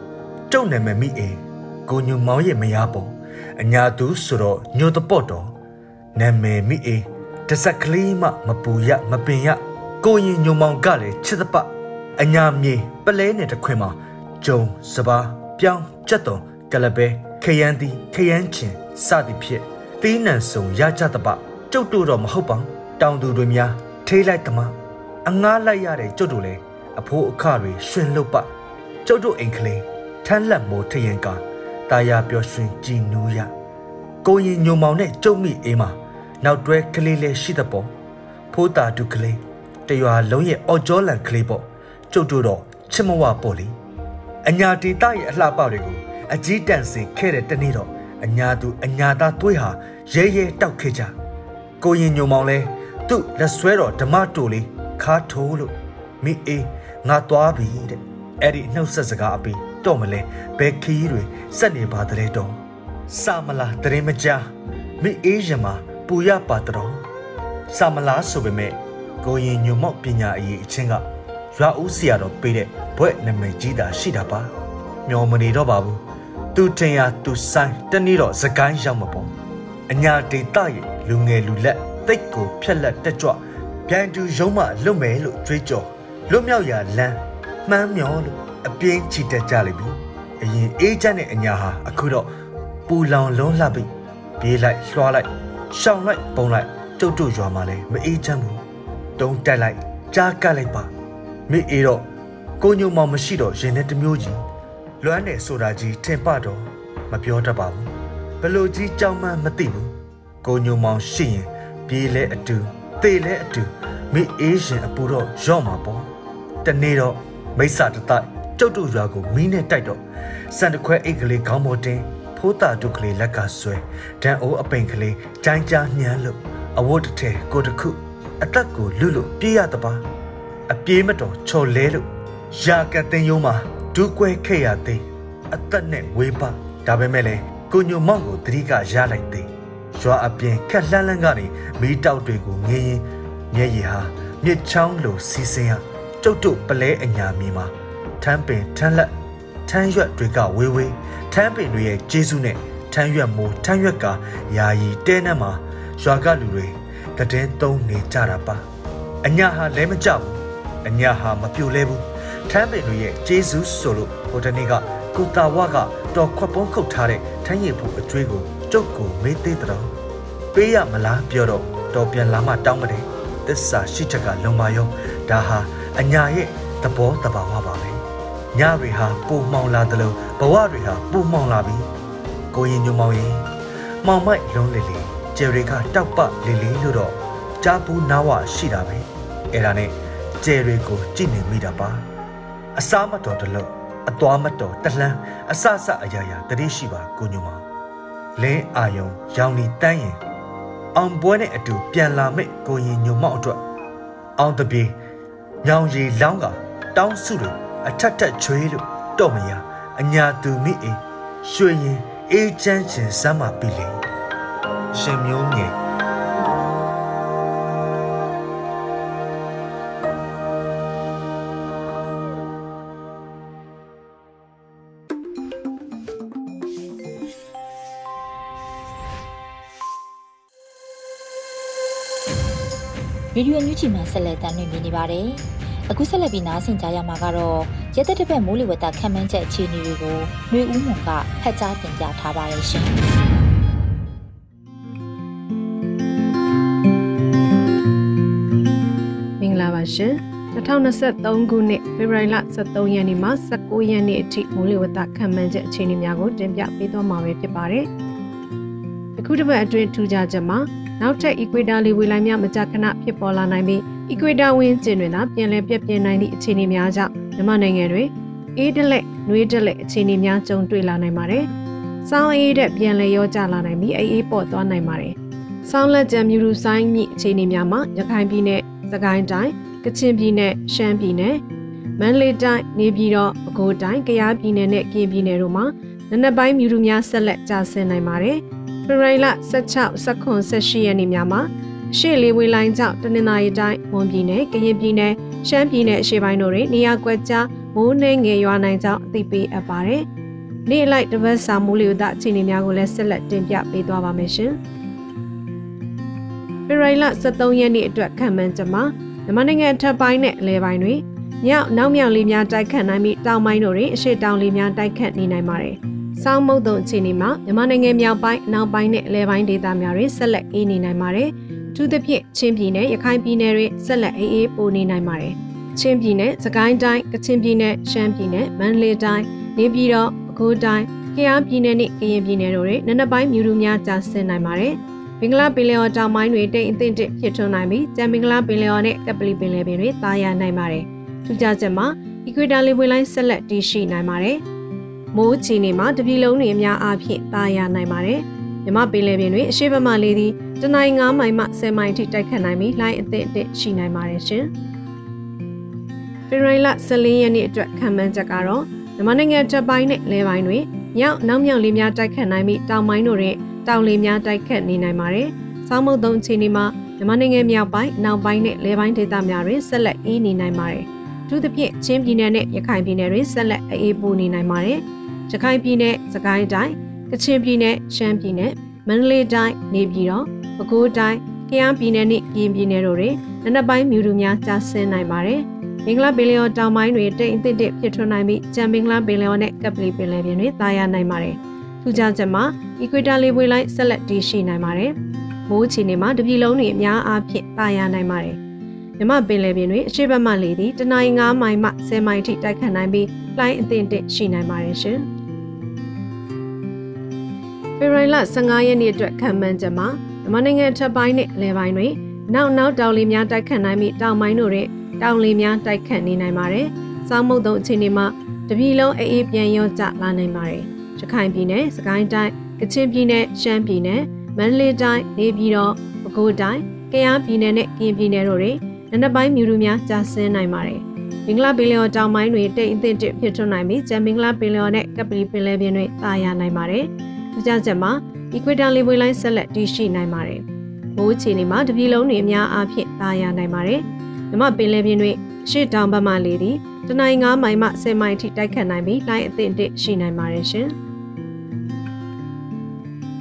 [0.51, 1.37] ကျုပ်နာမည်မိအိမ်
[1.89, 3.09] ကိုညူမောင်ရဲ့မယားပေါ့
[3.61, 5.47] အညာသူဆိုတော့ညိုတပေါ့တော်
[6.19, 7.03] နာမည်မိအိမ်
[7.47, 9.49] တဆက်ကလေးမှမပူရမပင်ရ
[10.05, 11.55] ကိုရင်ညုံမောင်ကလည်းချစ်သပ
[12.21, 13.89] အညာမြေပလဲနဲ့တခွင်မှာ
[14.45, 14.61] ဂျုံ
[14.93, 15.17] စပါ
[15.59, 16.37] ပြောင်းကြက်တုံ
[16.71, 17.07] ကလပဲ
[17.43, 19.63] ခရမ်းတီခရမ်းချင်းစသည်ဖြင့်
[20.01, 21.27] သေးနံစုံရကြသပ
[21.71, 22.57] ကျုပ်တို့တော့မဟုတ်ပါ
[23.01, 23.71] တောင်သူတွေများ
[24.07, 24.71] ထေးလိုက်သမား
[25.29, 26.61] အငားလိုက်ရတဲ့ကျုပ်တို့လည်း
[26.99, 28.35] အဖိုးအခတွေရှင်လုတ်ပ
[29.07, 29.81] ကျုပ်တို့အိမ်ကလေး
[30.25, 31.27] ထမ်းလက်မိုးထရင်က
[31.89, 33.39] တာယာပျော်ရွှင်ကြည်နူးရ
[34.27, 35.89] ကိုရင်ညုံမောင်နဲ့ကျုံမိအိမ်မှာ
[36.43, 37.87] နောက်တွဲကလေးလေးရှိတဲ့ပေါ်
[38.53, 39.37] ဖိုးတာဒုကလေး
[39.87, 41.63] တရွာလုံးရဲ့အော်ကျော်လန်ကလေးပေါ့
[42.13, 42.61] ကျုပ်တို့တော့
[42.91, 43.67] ချစ်မဝပေါ့လေ
[44.49, 45.97] အညာဒေတာရဲ့အလှပတွေကို
[46.33, 47.89] အကြီးတန်းစင်ခဲ့တဲ့တနေ့တော့
[48.25, 49.69] အညာသူအညာသားတွေးဟာ
[50.13, 51.01] ရဲရဲတောက်ခဲ့ကြ
[51.83, 52.57] ကိုရင်ညုံမောင်လဲ
[53.07, 54.65] သူ့လက်ဆွဲတော်ဓမ္မတူလေး
[55.03, 55.73] ခါထိုးလို့
[56.23, 56.65] မိအေး
[57.07, 58.01] ငါသွားပြီတဲ့
[58.41, 60.19] အဲ့ဒီနှုတ်ဆက်စကားအပြီးတော့မလဲ
[60.57, 61.23] ဘယ်ခီးတွေ
[61.57, 62.51] စက်နေပါတလဲတော့
[63.21, 64.45] စာမလားတရင်မကြား
[65.01, 65.73] မိအေးရမှာ
[66.07, 66.93] ပူရပါတော်
[67.77, 68.71] စာမလားဆိုပေမဲ့
[69.25, 70.93] ကိုရင်ညုံမောက်ပညာအရေးအချင်းက
[71.57, 72.67] ရွာဦးစီရတော့ပေးတဲ့
[72.97, 74.41] ဘွဲ့နမိတ်ကြီးတာရှိတာပါ
[75.07, 75.99] မျောမနေတော့ပါဘူး
[76.55, 79.27] သူတင်ရသူဆိုင်တနေ့တော့စကိုင်းရောက်မှာပေါ့
[79.91, 81.77] အညာဒေတာရဲ့လူငယ်လူလက်
[82.07, 83.31] တိတ်ကိုဖြက်လက်တက်ကြွ
[83.93, 85.85] ပြန်တူရုံးမှလွတ်မယ်လို့ကြွေးကြော်
[86.31, 87.15] လွတ်မြောက်ရာလမ်း
[87.69, 89.87] မှန်းမျောလို့အပြင်းချီတက်ကြလိမ့်ပြီ
[90.41, 92.25] အရင်အေးချမ်းတဲ့အညာဟာအခုတော့
[92.87, 93.83] ပူလောင်လုံးလှပြီ
[94.39, 95.27] ပြေးလိုက်လွှားလိုက်
[95.79, 96.67] ရှောင်လိုက်ပုံလိုက်
[96.99, 98.57] တုတ်တုတ်ရွာမှလည်းမအေးချမ်းဘူး
[99.19, 99.77] တုံးတက်လိုက်
[100.15, 100.83] ကြားကတ်လိုက်ပါ
[101.51, 102.01] မိအေးတော့
[102.63, 104.39] ကိုညုံမောင်မရှိတော့ရင်နဲ့တမျိုးကြီး
[105.03, 106.59] လွမ်းတယ်ဆိုတာကြီးထင်ပတော့
[107.11, 107.87] မပြောတတ်ပါဘူး
[108.41, 109.89] ဘလို့ကြီးကြောင်မှမသိဘူး
[110.45, 111.47] ကိုညုံမောင်ရှိရင်
[111.87, 112.59] ပြေးလဲအတူ
[113.03, 113.63] သေလဲအတူ
[114.13, 116.01] မိအေးရှင်အပူတော့ရော့မှာပေါ့
[116.65, 117.15] တနေ့တော့
[117.57, 118.25] မိစ္ဆာတတိုက်
[118.59, 119.99] ကျုပ်တို့ရွာကိုမီးနဲ့တိုက်တော့
[120.57, 121.99] စံတခွဲအိတ်ကလေးခေါင်းပေါ်တင်
[122.37, 123.75] ဖိုးတာဒုကလေးလက်ကဆွဲ
[124.21, 126.37] ဒန်အိုးအပိန်ကလေးကြိုင်းကြားညမ်းလို့
[126.79, 127.89] အဝတ်တစ်ထည်ကိုတစ်ခု
[128.43, 129.93] အသက်ကိုလူလို့ပြေးရတပါ
[130.71, 132.07] အပြေးမတော်ချော်လဲလို့
[132.65, 133.55] ရာကတင်ယုံမှာ
[133.95, 135.01] ဒူးကွဲခဲ့ရသေး
[135.53, 136.49] အသက်နဲ့ဝေးပါ
[136.87, 137.35] ဒါပေမဲ့လေ
[137.71, 139.50] ကိုညိုမောင်ကိုတတိကရလိုက်သေး
[140.01, 141.45] ရွာအပြင်ခက်လှမ်းလှမ်းကနေ
[141.81, 143.01] မီးတောက်တွေကိုငင်းရင်
[143.55, 144.01] မျက်ရည်ဟာ
[144.43, 145.73] မြစ်ချောင်းလိုစီးဆင်းရ
[146.23, 147.65] ကျုပ်တို့ပလဲအညာမီမှာ
[148.23, 149.09] ထမ်းပင်ထမ်းလက်
[149.69, 150.93] ထမ်းရွက်တွေကဝေးဝေး
[151.33, 152.57] ထမ်းပင်တွေရဲ့ကျေးဇူးနဲ့
[152.93, 154.05] ထမ်းရွက်မိုးထမ်းရွက်က
[154.57, 155.51] ယာယီတဲနှက်မှာ
[156.03, 156.67] ရွာကလူတွေ
[157.17, 158.55] တည်င်းသုံးနေကြတာပါ
[159.25, 160.37] အညာဟာလဲမကြောက်ဘူး
[160.87, 162.01] အညာဟာမပြိုလဲဘူး
[162.49, 164.73] ထမ်းပင်တွေရဲ့ကျေးဇူးဆိုလို့ဟိုတနေ့က
[165.15, 165.77] ကုတာဝက
[166.15, 168.41] တော်ခွက်ပုံးခုတ်ထားတဲ့ထမ်းရည်ဖို့အကျွေးကို
[168.71, 169.81] ကျုပ်ကိုမေးသေးတယ်
[170.53, 173.03] ပေးရမလားပြောတော့တော်ပြန်လာမှတောင်းမတယ်
[173.47, 174.87] သစ္စာရှိချက်ကလုံပါရော
[175.29, 175.57] ဒါဟာ
[175.99, 176.47] အညာရဲ့
[176.83, 177.89] သဘောတဘာဝပါပဲ
[178.59, 181.75] ညတွေဟာပူမှောင်လာတယ်လို့ဘဝတွေဟာပူမှောင်လာပြီ
[182.55, 183.33] ကိုရင်ညုံမောင်ရင်
[184.07, 184.97] မောင်မိုက်လုံးလေလေ
[185.37, 187.13] ကျယ်တွေကတောက်ပလေလေလို့တော့
[187.63, 188.97] ကြားပူးနားဝရှိတာပဲ
[189.51, 189.89] အဲ့ဒါနဲ့
[190.43, 191.89] ကျယ်တွေကိုကြည့်နေမိတာပါ
[192.79, 193.69] အစားမတော်တလို့
[194.09, 195.17] အသွားမတော်တလှမ်း
[195.51, 197.61] အဆဆအရာရာတတိရှိပါကိုညုံမောင်
[198.41, 200.15] လင်းအာယုံရောင်လီတန်းရင်
[200.97, 203.59] အောင်ပွဲနဲ့အတူပြန်လာမဲ့ကိုရင်ညုံမောင်အတွက်
[204.39, 204.83] အောင်တပြေ
[205.67, 206.45] ညောင်ရီလောင်းက
[206.97, 207.51] တောင်းစုတွေ
[207.87, 208.85] အထက်ထက်ချွေးလို့
[209.19, 209.51] တော့မရ
[210.01, 210.91] အညာသူမိအိ
[211.51, 211.99] ရွှေရင်
[212.31, 213.87] အေးချမ်းချင်စမ်းမပြီလေ
[214.99, 215.71] ရှင်မျိုးငယ်
[233.41, 235.27] ရေဒီယိုညူချီမှာဆက်လက်တင်ပြနေပါတယ်။
[235.91, 237.59] အခုဆက်လက်ပြီးနားဆင်ကြရမှာကတော့
[237.95, 240.17] ရက်သက်တစ်ပတ်မိုးလေဝသခန့်မှန်းချက်အခြေအနေတွေကို
[240.49, 241.09] ຫນွေဦးမွန်က
[241.41, 242.85] ဖတ်ကြားတင်ပြထားပါတယ်ရှင်။
[249.39, 250.13] မင်္ဂလာပါရှင်
[250.55, 257.85] 2023ခုနှစ်ဖေဖော်ဝါရီလ23ရက်နေ့မှ19ရက်နေ့အထိမိုးလေဝသခန့်မှန်းချက်အခြေအနေများကိုတင်ပြပေးသွားမှာဖြစ်ပါတယ်။
[259.19, 260.59] အခုတစ်ပတ်အတွင်းထူးခြားချက်မှာ
[261.01, 263.81] နောက်ထပ် equator လေဝေလိုင်းများမကြာခဏဖြစ်ပေါ်လာနိုင်ပြီး
[264.13, 268.07] equator ဝင်းကျင်တွင်သာပြန်လည်ပြည့်ပြည့်နိုင်သည့်အခြေအနေများကြောင့်မြန်မာနိုင်ငံတွင်
[268.57, 271.43] အေးတလက်၊နှွေးတလက်အခြေအနေများကြုံတွေ့လာနိုင်ပါတယ်။
[272.09, 275.13] စောင်းအေးတဲ့ပြန်လည်ရောကျလာနိုင်ပြီးအေးအေးပေါ်သွားနိုင်ပါတယ်။
[275.69, 279.51] စောင်းလက်ကျန်မြူရူဆိုင်မြစ်အခြေအနေများမှာရခိုင်ပြည်နယ်၊စကိုင်းတိုင်း၊
[279.85, 281.35] ကချင်ပြည်နယ်၊ရှမ်းပြည်နယ်၊
[281.99, 285.65] မန္တလေးတိုင်း၊နေပြည်တော်၊ပဲခူးတိုင်း၊ကယားပြည်နယ်နဲ့ကရင်ပြည်နယ်တို့မှာ
[286.11, 288.37] နနက်ပိုင်းမြူရူများဆက်လက်ကျဆင်းနိုင်ပါတယ်။
[288.91, 291.41] ဖေဖော်ဝါရီလ16 19 18ရက်နေ့များမှာ
[291.97, 295.13] ရှေ့လေးဝေးလိုင်းကြောင့်တနင်္လာရီတိုင်းမွန်ပြည်နယ်ကရင်ပြည်နယ်
[295.47, 297.45] ရှမ်းပြည်နယ်အရှေ့ပိုင်းတို့တွင်နေရာကွက်ကြား
[297.75, 300.03] မိုးနှင်းငယ်ရွာနိုင်ကြောင်းအသိပေးအပ်ပါတယ်။
[300.69, 304.51] နေ့လိုက်တပတ်စာမိုးလေဝသအခြေအနေများကိုလည်းဆက်လက်တင်ပြပေးသွားပါမယ်ရှင်။
[306.65, 308.83] ဖေဖော်ဝါရီလ23ရက်နေ့အတွက်ခံမှန်းချက်မှာ
[309.23, 310.99] မြန်မာနိုင်ငံအထက်ပိုင်းနဲ့အလဲပိုင်းတွင်
[311.47, 315.77] ညောင်နောက်မြောင်လေးများတိုက်ခတ်နိုင်ပြီးတောင်ပိုင်းတို့တွင်အရှေ့တောင်လေးများတိုက်ခတ်နေနိုင်ပါတယ်။
[316.23, 321.29] စောင်းမုတ်တုံအခြေအနေမှာမြန်မာနိုင်ငံမြောက်ပိုင်းအနောက်ပိုင်းနဲ့အလဲပိုင်းဒေသများတွင်ဆက်လက်အေးနေနိုင်ပါတယ်။
[321.75, 325.33] ထူးသဖြင့်ချင်းပြည်နယ်ရခိုင်ပြည်နယ်တွင်ဆက်လက်အေးအေးပိုနေနိုင်ပါတယ်။
[325.79, 329.25] ချင်းပြည်နယ်စကိုင်းတိုင်းကချင်ပြည်နယ်ရှမ်းပြည်နယ်မန္တလေးတိုင်း
[329.57, 330.85] နေပြည်တော်ပဲခူးတိုင်း
[331.15, 334.73] ကယားပြည်နယ်နှင့်ကရင်ပြည်နယ်တို့တွင်နနက်ပိုင်းမြူတူများကျဆင်းနိုင်ပါတယ်။
[335.19, 340.83] ဘင်္ဂလားပင်လယ်ော်တောင်ပိုင်းတွင်တိမ်အထင်တစ်ဖြစ်ထွန်းနိုင်ပြီးကြံဘင်္ဂလားပင်လယ်ော်နှင့်ကပလီပင်လယ်ပင်တွင်တာယာနိုင်ပါတယ်။
[341.25, 341.87] ထူးခြားချက်မှာ
[342.27, 344.37] equator လေပွေလိုင်းဆက်လက်တည်ရှိနိုင်ပါတယ်။
[345.17, 348.19] မိုးချီနေမှာတပြည်လုံးတွင်အများအားဖြင့်တာယာနိုင်ပါတယ်။
[348.63, 354.43] မြမပင်လယ်ပြင်တွင်အရှိတ်မှလေးသည်တနိုင်း9မိုင်မှ10မိုင်ထိတိုက်ခတ်နိုင်ပြီးလိုင်းအသင့်အင့်ရှိနိုင်ပါတယ်ရှင်။
[356.27, 358.63] ဖေရိုင်လ14ရက်နေ့အတွက်ခံမှန်းချက်ကတော့
[358.95, 360.63] မြန်မာနိုင်ငံတပ်ပိုင်းနဲ့လဲပိုင်းတွင်
[360.97, 363.35] မြောက်နောက်မြောက်လေများတိုက်ခတ်နိုင်ပြီးတောင်ပိုင်းတို့တွင်
[363.67, 365.27] တောင်လေများတိုက်ခတ်နေနိုင်ပါတယ်။
[365.67, 366.65] စောင်းမုတ်သုံးအခြေအနေမှာ
[366.97, 370.83] မြန်မာနိုင်ငံမြောက်ပိုင်းနောက်ပိုင်းနဲ့လေပိုင်းဒေသများတွင်ဆက်လက်အေးနေနိုင်ပါတယ်။
[371.27, 374.79] သူသဖြင့်ချင်းပြည်နယ်နဲ့ရခိုင်ပြည်နယ်တွင်ဆက်လက်အေးပိုနေနိုင်ပါတယ်။
[375.31, 376.73] ရခိုင်ပြည်နယ်၊စကိုင်းတိုင်း၊
[377.11, 378.51] ကချင်ပြည်နယ်၊ရှမ်းပြည်နယ်၊
[378.87, 380.25] မန္တလေးတိုင်း၊နေပြည်တော်၊
[380.57, 381.17] ပဲခူးတိုင်း၊
[381.49, 385.41] ကယားပြည်နယ်နှင့်ကရင်ပြည်နယ်တို့တွင်နနက်ပိုင်းမြူတူများကျဆင်းနိုင်ပါတယ်။
[385.85, 391.35] မင်္ဂလာပင်လယ်ော်တောင်ပိုင်းတွင်တိမ်အသစ်တစ်ဖြစ်ထွန်းနိုင်ပြီးကြံမင်္ဂလာပင်လယ်ော်နဲ့ကပလီပင်လယ်ပြင်တွင်တာယာနိုင်ပါတယ်။
[391.81, 392.43] ထူးခြားချက်မှာ
[392.81, 394.91] equator လေပွေလိုက်ဆက်လက်တည်ရှိနိုင်ပါတယ်။
[395.49, 398.35] မိုးချီနေမှာတပြည်လုံးတွင်အများအားဖြင့်တာယာနိုင်ပါတယ်။
[398.97, 403.07] မြမပင်လယ်ပြင်တွင်အရှိတ်ဘက်မှလေသည်တနင်္ဂနွေ9မိုင်မှ10မိုင်ထိတိုက်ခတ်နိုင်ပြီး
[403.37, 404.99] လှိုင်းအသင့်တစ်ရှိနိုင်ပါတယ်ရှင်။
[407.83, 409.87] ဖေဖော်ဝါရီလ15ရက်နေ့အတွက်ခံမှန်းချက်မှာ
[410.21, 411.93] မြန်မာနိုင်ငံထပ်ပိုင်းနဲ့အလဲပိုင်းတွင်
[412.33, 414.67] နောက်နောက်တောင်လေများတိုက်ခတ်နိုင်ပြီးတောင်ပိုင်းတို့တွင်
[415.01, 416.67] တောင်လေများတိုက်ခတ်နေနိုင်ပါတယ်။
[417.09, 418.05] စောင်းမုတ်တုံအခြေအနေမှာ
[418.49, 420.63] တပြည်လုံးအေးအေးပြန်ရောကျလာနိုင်ပါတယ်။
[420.99, 424.01] ရခိုင်ပြည်နယ်၊စကိုင်းတိုင်း၊ကချင်ပြည်နယ်၊ရှမ်းပြည်နယ်၊
[424.37, 425.73] မန္တလေးတိုင်း၊နေပြည်တော်၊
[426.03, 426.59] ပဲခူးတိုင်း၊
[426.91, 428.57] ကယားပြည်နယ်နဲ့ကရင်ပြည်နယ်တို့တွင်
[428.91, 430.79] နနက်ပိုင်းမြူတူများကျဆင်းနိုင်ပါတယ်။
[431.25, 436.85] မင်္ဂလာပင်လယ်ော်တောင်ပိုင်းတွင်တိတ်အသင့်တစ်ဖြစ်ထွန်းနိုင်ပြီးကျန်မင်္ဂလာပင်လယ်ော်နဲ့ကပလီပင်လယ်ပြင်တွင်တာယာနိုင်ပါတယ်။
[437.31, 437.91] ထူးခြားချက်မှာ
[438.35, 440.41] equator လေပွေလိုင်းဆက်လက်တည်ရှိနိုင်ပါတယ်။
[440.97, 443.81] မိုးချီနေမှာတပြည်လုံးတွင်အများအားဖြင့်တာယာနိုင်ပါတယ်။
[444.29, 445.15] မြမပင်လယ်ပြင်တွင်
[445.49, 446.55] ရှေ့တောင်ဘက်မှလေသည်
[446.87, 450.67] တနင်္ဂနွေမိုင်မှ10မိုင်ထိတိုက်ခတ်နိုင်ပြီးလိုင်းအသင့်တစ်ရှိနိုင်ပါတယ်ရှင်။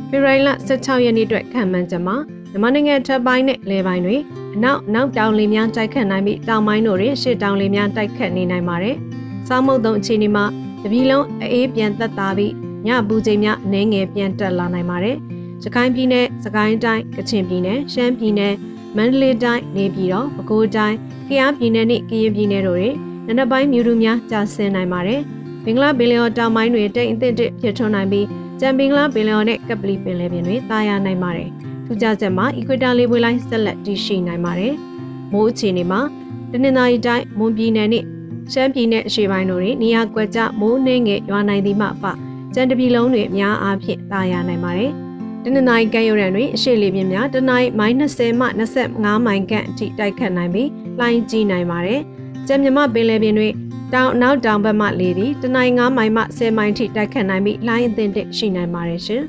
[0.08, 2.16] ဖေဖော်ဝါရီလ16ရက်နေ့အတွက်ခံမှန်းချက်မှာ
[2.50, 4.20] မြန်မာနိုင်ငံထပ်ပိုင်းနဲ့လယ်ပိုင်းတွင်
[4.54, 8.96] အနောက်နောက်တောင်လေများတိုက်ခတ်နိုင်ပြီးတောင်ပိုင်းတို့တွင်ရှေ့တောင်လေများတိုက်ခတ်နေနိုင်ပါတယ်။
[9.48, 10.44] စောင်းမုတ်တုံအခြေအနေမှာ
[10.82, 12.52] တပြည်လုံးအေးပြန်သက်သာပြီး
[12.86, 15.16] ညပူချိန်များအနည်းငယ်ပြန်တက်လာနိုင်ပါတယ်။
[15.62, 18.52] ရခိုင်ပြည်နယ်၊စကိုင်းတိုင်း၊ကချင်ပြည်နယ်၊ရှမ်းပြည်နယ်၊
[18.96, 20.96] မန္တလေးတိုင်း၊နေပြည်တော်၊ပဲခူးတိုင်း၊
[21.28, 22.94] ကယားပြည်နယ်နှင့်ကရင်ပြည်နယ်တို့တွင်
[23.26, 25.20] နနက်ပိုင်းမြူတူများကျဆင်းနိုင်ပါတယ်။
[25.64, 28.26] ဘင်္ဂလားပင်လယ်ော်တောင်ပိုင်းတွင်တိမ်အသင့်တစ်ဖြစ်ထွန်းနိုင်ပြီး
[28.60, 31.48] ကြံဘင်္ဂလားပင်လယ်ော်နဲ့ကပလီပင်လယ်ပြင်တွင်တာယာနိုင်ပါတယ်။
[31.86, 34.74] ထူးခြားချက်မှာ equator လေပွေလိုင်းဆက်လက်တည်ရှိနိုင်ပါတယ်။
[35.32, 36.00] မိုးအခြေအနေမှာ
[36.52, 38.06] တနင်္သာရီတိုင်းမွန်ပြည်နယ်နှင့်
[38.52, 42.04] ရှမ်းပြည်နယ်အရှေ့ပိုင်းတို့တွင်နေရာကွက်ကျမိုးနှင်းငယ်ရွာနိုင်သည်မှအပ
[42.54, 44.90] ကြံတပြည်လုံးတွင်အများအားဖြင့်တာယာနိုင်ပါတယ်။
[45.44, 48.46] တနင်္သာရီကမ်းရိုးတန်းတွင်အရှိလေပြင်းများတနင်္မိုင်20မှ
[48.86, 52.00] 25မိုင်ခန့်အထိတိုက်ခတ်နိုင်ပြီးလှိုင်းကြီးနိုင်ပါတယ်။
[52.46, 53.52] ကြံမြမပင်လယ်ပြင်တွင်
[53.94, 59.22] တောင်နောက်တောင်ဘက်မှလေသည်တနင်္ဂနွေမိုင်မှ10မိုင်ထိတိုက်ခတ်နိုင်ပြီးလှိုင်းအသင့်တစ်ရှိနိုင်ပါတယ်ရှင်။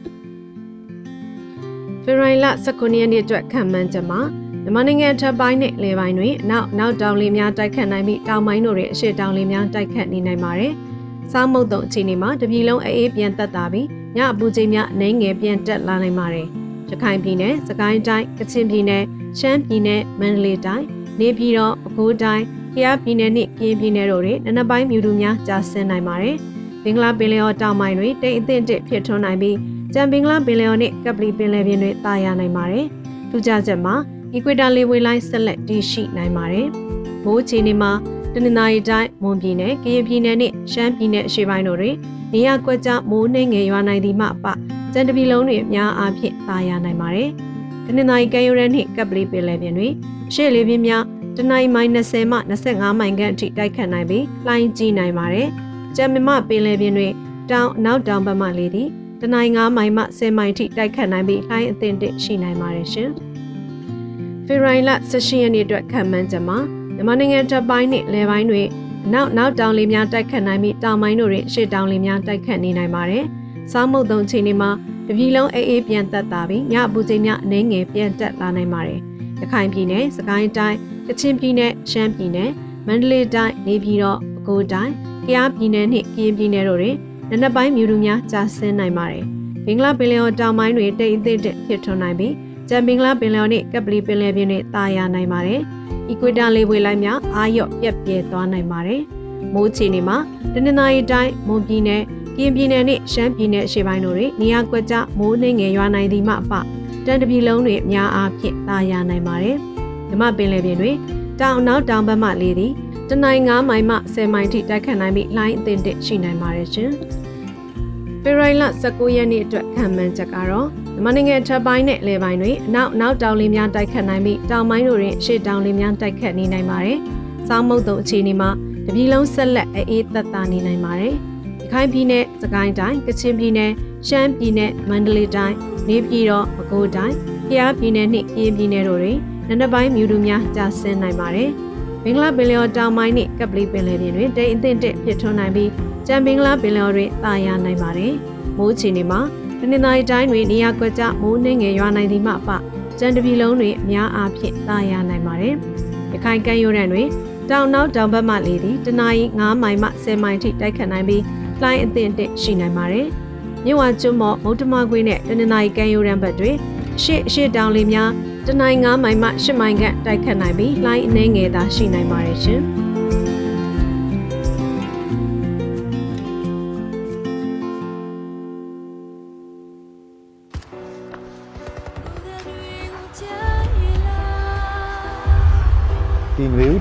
[2.04, 4.20] ဖေရိုင်လ19ရက်နေ့အတွက်ခံမှန်းချက်မှာ
[4.64, 10.74] မြန်မာနိုင်ငံထပ်ပိုင်းနဲ့လေပိုင်းတွင်နောက်နောက်တောင်လေများတိုက်ခတ်နိုင်ပြီးတောင်ပိုင်းတို့တွင်အရှိတောင်လေများတိုက်ခတ်နေနိုင်ပါတယ်။
[11.32, 16.48] စောင်းမုတ်တုံအခြေအနေမှာတပြည်လုံးအေးပြန်တက်တာပြီးညအပူချိန်များအနှဲငယ်ပြန်တက်လာနိုင်ပါတယ်။
[16.90, 19.04] ရခိုင်ပြည်နယ်၊စကိုင်းတိုင်း၊ကချင်ပြည်နယ်၊
[19.40, 20.86] ရှမ်းပြည်နယ်၊မန္တလေးတိုင်း၊
[21.20, 22.44] နေပြည်တော်၊ပဲခူးတိုင်း၊
[22.76, 26.36] ကယားပြည်နယ်နှင့်ကရင်ပြည်နယ်တို့တွင်နနက်ပိုင်းမြူတူများကျဆင်းနိုင်ပါတယ်။
[26.84, 29.58] ဘင်္ဂလားပင်လယ်ော်တောင်ပိုင်းတွင်တိမ်အသင့်တစ်ဖြစ်ထွန်းနိုင်ပြီး
[29.94, 32.86] ကြံဘင်္ဂလားပင်လယ်ော်နှင့်ကပလီပင်လယ်ပြင်တွင်တာယာနိုင်ပါတယ်။
[33.30, 33.96] ထူးခြားချက်မှာ
[34.36, 36.68] equator လေဝေလိုင်းဆက်လက်တည်ရှိနိုင်ပါတယ်။
[37.26, 37.92] မိုးချီနေမှာ
[38.36, 41.96] တနင်္သာရီတိုင်းမွန်ပြည်နယ်၊ကရင်ပြည်နယ်နှင့်ရှမ်းပြည်နယ်အရှေ့ပိုင်းတို့တွင်
[42.34, 44.46] နေရာကွက်ကြားမိုးနှင်းငယ်ရွာနိုင်သည်မှအပ
[44.94, 47.30] ကြံတပြည်လုံးတွင်အများအားဖြင့်သာယာနိုင်ပါတယ်။
[47.86, 49.94] တနင်္သာရီကမ်းရိုးတန်းနှင့်ကပ်ပလီပင်လယ်ပြင်တွင်
[50.30, 51.04] အရှေ့လေပြင်းများ
[51.38, 55.48] တနိုင်မိုင်20မှ25မိုင်ခန့်အထိတိုက်ခတ်နိုင်ပြီးလှိုင်းကြီးနိုင်ပါတယ်။
[55.96, 57.14] ကြံမမပင်လယ်ပြင်တွင်
[57.52, 58.90] တောင်နောက်တောင်ဘက်မှလေသည်
[59.22, 63.10] တနိုင်9မိုင်မှ10မိုင်ထိတိုက်ခတ်နိုင်ပြီးလှိုင်းအသင့်တစ်ရှိနိုင်ပါတယ်ရှင်။
[64.46, 66.60] ဖေရိုင်လ16ရက်နေ့အတွက်ခံမှန်းချက်မှာ
[66.96, 68.68] မြန်မာနိုင်ငံတပ်ပိုင်းနှင့်လယ်ပိုင်းတွင်
[69.14, 73.24] နောက်နောက်တောင်လေများတိုက်ခတ်နိုင်ပြီးတောင်ပိုင်းတို့တွင်ရှေ့တောင်လေများတိုက်ခတ်နေနိုင်ပါတယ်။
[73.72, 74.70] စောင်းမုတ်တုံချိန်တွေမှာ
[75.08, 79.00] တပြည်လုံးအေးအေးပြန်တက်တာပြီးညအပူချိန်များအနည်းငယ်ပြန်တက်လာနိုင်ပါတယ်။
[79.42, 80.78] ရခိုင်ပြည်နယ်၊စကိုင်းတိုင်း၊
[81.08, 82.50] ကချင်ပြည်နယ်၊ရှမ်းပြည်နယ်၊
[82.88, 84.92] မန္တလေးတိုင်း၊နေပြည်တော်၊ပဲခူးတိုင်း၊
[85.28, 86.96] ကယားပြည်နယ်နှင့်ကရင်ပြည်နယ်တို့တွင်
[87.30, 89.24] နနက်ပိုင်းမြူတူများကြာဆင်းနိုင်ပါတယ်။
[89.66, 92.34] ဘင်္ဂလားပင်လယ်ော်တောင်ပိုင်းတွင်တိမ်အသင့်ဖြစ်ထွန်းနိုင်ပြီး
[92.74, 95.62] ကြံဘင်္ဂလားပင်လယ်ော်နှင့်ကပလီပင်လယ်ပြင်တွင်တာယာနိုင်ပါတယ်။
[96.12, 99.02] equator လေပွေလိုင်းများအာရော့ပြက်ပြဲသွားနိုင်ပါတယ်။
[99.54, 100.18] မိုးချီနေမှာ
[100.54, 102.02] တနင်္သာရီတိုင်းမွန်ပြည်နယ်
[102.36, 106.54] ကရင်ပြည်နယ်နှင့်ရှမ်းပြည်နယ်အရှေ့ပိုင်းတို့တွင်နေရာကွက်ကြားမိုးနှင်းငယ်ရွာနိုင်သည်မှအပ
[107.06, 109.58] တန်တပြည်လုံးတွင်အများအားဖြင့်တာယာနိုင်ပါတယ်။
[110.10, 110.96] မြမပင်လယ်ပြင်တွင်
[111.42, 112.72] တောင်နောက်တောင်ဘက်မှလေသည်
[113.10, 116.92] တနိုင်9မိုင်မှ10မိုင်ထိတိုက်ခတ်နိုင်ပြီးလိုင်းအသင့်တစ်ရှိနိုင်ပါတယ်ရှင်။
[118.24, 126.98] ဖေရိုင်လ19ရက်နေ့အတွက်ခံမှန်းချက်ကတော့ မြန်မာနိုင်ငံထပ်ပိုင်းနဲ့လယ်ပိုင်းတွင်အနောက်နောက်တောင်လေများတိုက်ခတ်နိုင်ပြီးတောင်ပိုင်းတို့တွင်ရှေ့တောင်လေများတိုက်ခတ်နေနိုင်ပါတယ်။
[127.48, 128.50] စောင်းမုတ်တုံအခြေအနေမှာ
[128.86, 131.14] တပြည်လုံးဆက်လက်အေးသက်သာနေနိုင်ပါတယ်။
[131.62, 133.72] ရခိုင်ပြည်နယ်၊စကိုင်းတိုင်း၊ကချင်ပြည်နယ်၊
[134.08, 135.56] ရှမ်းပြည်နယ်၊မန္တလေးတိုင်း၊
[135.90, 137.16] နေပြည်တော်၊ပဲခူးတိုင်း၊
[137.50, 141.50] ကယားပြည်နယ်နှင့်ကရင်ပြည်နယ်တို့တွင်နနက်ပိုင်းမြူတူများကျဆင်းနိုင်ပါတယ်။
[142.04, 145.70] ဘင်္ဂလားပင်လယ်တောင်ပိုင်းနှင့်ကပလီပင်လယ်ပြင်တွင်တိမ်အထင်တစ်ဖြစ်ထွန်းနိုင်ပြီး
[146.08, 148.14] ကြံဘင်္ဂလားပင်လယ်တွင်တာယာနိုင်ပါတယ်။
[148.58, 149.22] မိုးချီနေမှာ
[149.62, 152.50] တနင်္သာရီတိုင်းတွင်နေရာကွက်ကြားမိုးနှင်းငယ်ရွာနိုင်သည်မှအပ
[153.00, 155.56] ကြံတပြီလုံးတွင်အများအားဖြင့်တာယာနိုင်ပါတယ်။
[156.12, 157.08] ရခိုင်ကမ်းရိုးတန်းတွင်
[157.50, 161.24] တောင်နောက်တောင်ဘက်မှလေသည်တနအီ9မိုင်မှ10မိုင်ထိတိုက်ခတ်နိုင်ပြီး
[161.62, 163.08] လှိုင်းအသင့်တစ်ရှိနိုင်ပါတယ်။
[163.66, 166.56] မြဝကျွန်းမော့မုတ်တမကွေးနဲ့တနင်္သာရီကမ်းရိုးတန်းဘက်တွင်
[167.04, 168.10] ရှေ့ရှေ့တောင်လေများ
[168.48, 172.62] တနိုင်9မိုင်မှ10မိုင်ခန့်တိုက်ခတ်နိုင်ပြီးလှိုင်းအနှဲငယ်သာရှိနိုင်ပါတယ်ရှင်။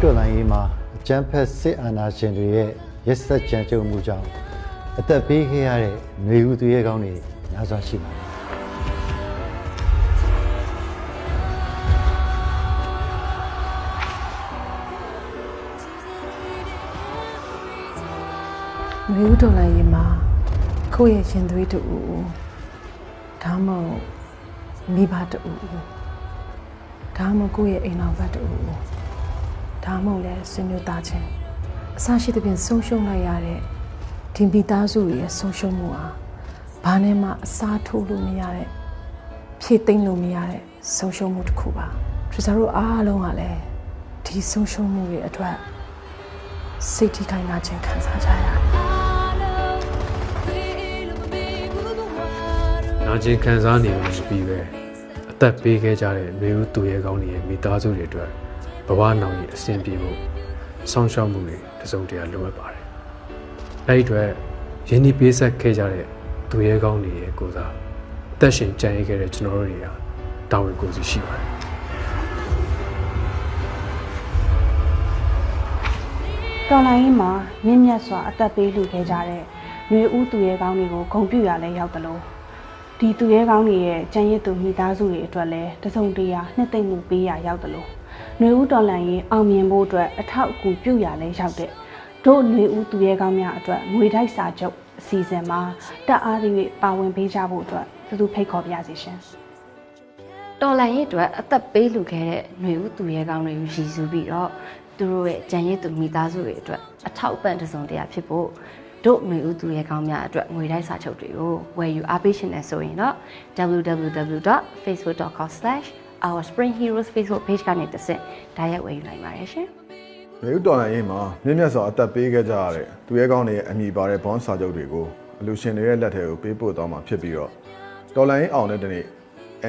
[0.05, 0.63] တော်လိုင်းရေးမှာ
[0.97, 2.71] အကျန်းဖက်စစ်အာဏာရှင်တွေရဲ့
[3.07, 4.27] ရက်စက်ကြမ်းကြုတ်မှုကြောင့်
[4.99, 7.13] အသက်ပေးခဲ့ရတဲ့ຫນွေဥသူရဲကောင်းတွေ
[7.53, 8.21] များစွာရှိပါတယ်။
[19.15, 20.05] မျိုးတော်လိုက်ရင်မှာ
[20.95, 21.81] ကိုယ့်ရဲ့ရှင်သွေးတူ
[23.43, 24.01] ဒါမှမဟုတ်
[24.95, 25.39] မိဘတူ
[27.17, 28.43] ဒါမှမဟုတ်ကိုယ့်ရဲ့အိမ်တော်ဘက်တူ
[29.85, 31.29] ဒါမှမဟုတ်လည်းဆွေမျိုးသားချင်း
[31.99, 33.61] အစရှိသဖြင့်ဆုံးရှုံးလိုက်ရတဲ့
[34.35, 36.07] ဒီမိသားစုရဲ့ဆုံးရှုံးမှုဟာ
[36.85, 38.69] ဘာနဲ့မှအစားထိုးလို့မရတဲ့
[39.61, 40.63] ဖြည့်သိမ့်လို့မရတဲ့
[40.97, 41.87] ဆုံးရှုံးမှုတစ်ခုပါ
[42.31, 43.61] ထရီဆာတို့အားလုံးကလည်း
[44.27, 45.57] ဒီဆုံးရှုံးမှုရဲ့အတွက်
[46.93, 48.57] စိတ်ထိခိုက်နာခြင်းခံစားကြရတယ်
[53.07, 54.59] နာကျင်ခံစားနေလို့မပြီးပဲ
[55.31, 58.31] အသက်ပေးခဲ့ကြတဲ့မျိုးဦးသူရဲကောင်းတွေရဲ့မိသားစုတွေအတွက်
[58.91, 60.19] ဘဝနောင်ရဲ့အဆင်ပြေဖို့
[60.93, 62.85] ဆောင်းရှောက်မှုတွေတစုံတရာလိုအပ်ပါတယ်။
[63.89, 64.29] အဲဒီအတွက်
[64.89, 66.07] ရင်းနှီးပေးဆက်ခဲ့ကြတဲ့
[66.51, 67.73] သူရဲကောင်းတွေရဲ့ကိုယ်စား
[68.35, 69.87] အသက်ရှင်ကြံ့ရခဲ့တဲ့ကျွန်တော်တို့တွေက
[70.51, 71.47] တာဝန်ကိုယ်စီရှိပါတယ်။
[76.69, 77.31] တော်လိုင်းရင်မှာ
[77.65, 79.43] မြင့်မြတ်စွာအသက်ပေးလူခဲ့ကြတဲ့
[79.89, 82.21] ຫນွေဦးသူရဲကောင်းတွေကိုဂုံပြူရလဲရောက်တယ်လို့
[82.99, 87.91] ဒီသူရဲကောင်းတွေရဲ့ကြံရစ်သူမိသားစုတွေအတွက်လည်းတစုံတရာနှစ်သိမ့်မှုပေးရရောက်တယ်လို့
[88.43, 91.71] နှွေဦးတော်လှန်ရေးအောင်မြင်ဖို့အတွက်အထောက်အကူပြုရလဲရောက်တဲ့
[92.25, 95.61] တို့နှွေဦးသူရဲကောင်းများအတွက်ငွေတိုက်စာချုပ်အစီအစဉ်မှာ
[96.09, 99.19] တက်အားသည့်ပါဝင်ပေးကြဖို့အတွက်သူသူဖိတ်ခေါ်ပြစီရှင်
[100.61, 104.51] တော်လှန်ရေးအတွက်အသက်ပေးလူခဲ့တဲ့နှွေဦးသူရဲကောင်းတွေကိုရည်စူးပြီးတော့
[104.97, 108.49] သူတို့ရဲ့ကြံရည်သူမိသားစုတွေအတွက်အထောက်အပံ့တစုံတရာဖြစ်ဖို့
[109.05, 113.15] တို့မျိုးဦးသူရဲကောင်းများအတွက်ငွေတိုက်စာချုပ်တွေကိုဝယ်ယူအားပေးရှင်နေဆိုရင်တော့
[113.59, 118.21] www.facebook.com/ www.facebook.com/ourspringheroes Facebook page ကနေတစ်ဆင့်
[118.57, 119.67] တိုက်ရိုက်ဝယ်ယူနိုင်ပါတယ်ရှင်
[120.43, 125.07] မြေဥတော်လိုင်းရေးမှာမြင့်မြတ်စွာအသက်ပေးခဲ့ကြရတဲ့သူရဲကောင်းတွေရဲ့အမိပါတဲ့ဘွန်စာချုပ်တွေကို
[125.41, 127.51] အလူရှင်တွေရဲ့လက်ထဲကိုပေးပို့သွားမှာဖြစ်ပြီးတော့
[128.15, 129.05] တော်လိုင်းရေးအောင်တဲ့တနေ့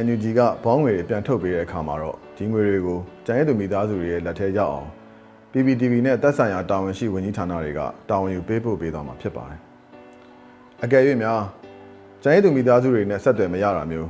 [0.03, 4.89] NUG ကဘောင်းငွေတွေပြန်ထုတ်ပေးတဲ့အခါမှာတော့ဒီငွေတွေကိုကျန်ရည်သူမိသားစုတွေရဲ့လက်ထဲရောက်အောင်
[5.51, 9.59] PPTV နဲ့သက်ဆိုင်ရာတာဝန်ရှိဝန်ကြီးဌာနတွေကတာဝန်ယူပေးပို့ပေးသွားမှာဖြစ်ပါတယ်။
[10.83, 11.41] အကယ်၍များ
[12.23, 14.09] ကျန်ရည်သူမိသားစုတွေနဲ့ဆက်သွယ်မရတာမျိုး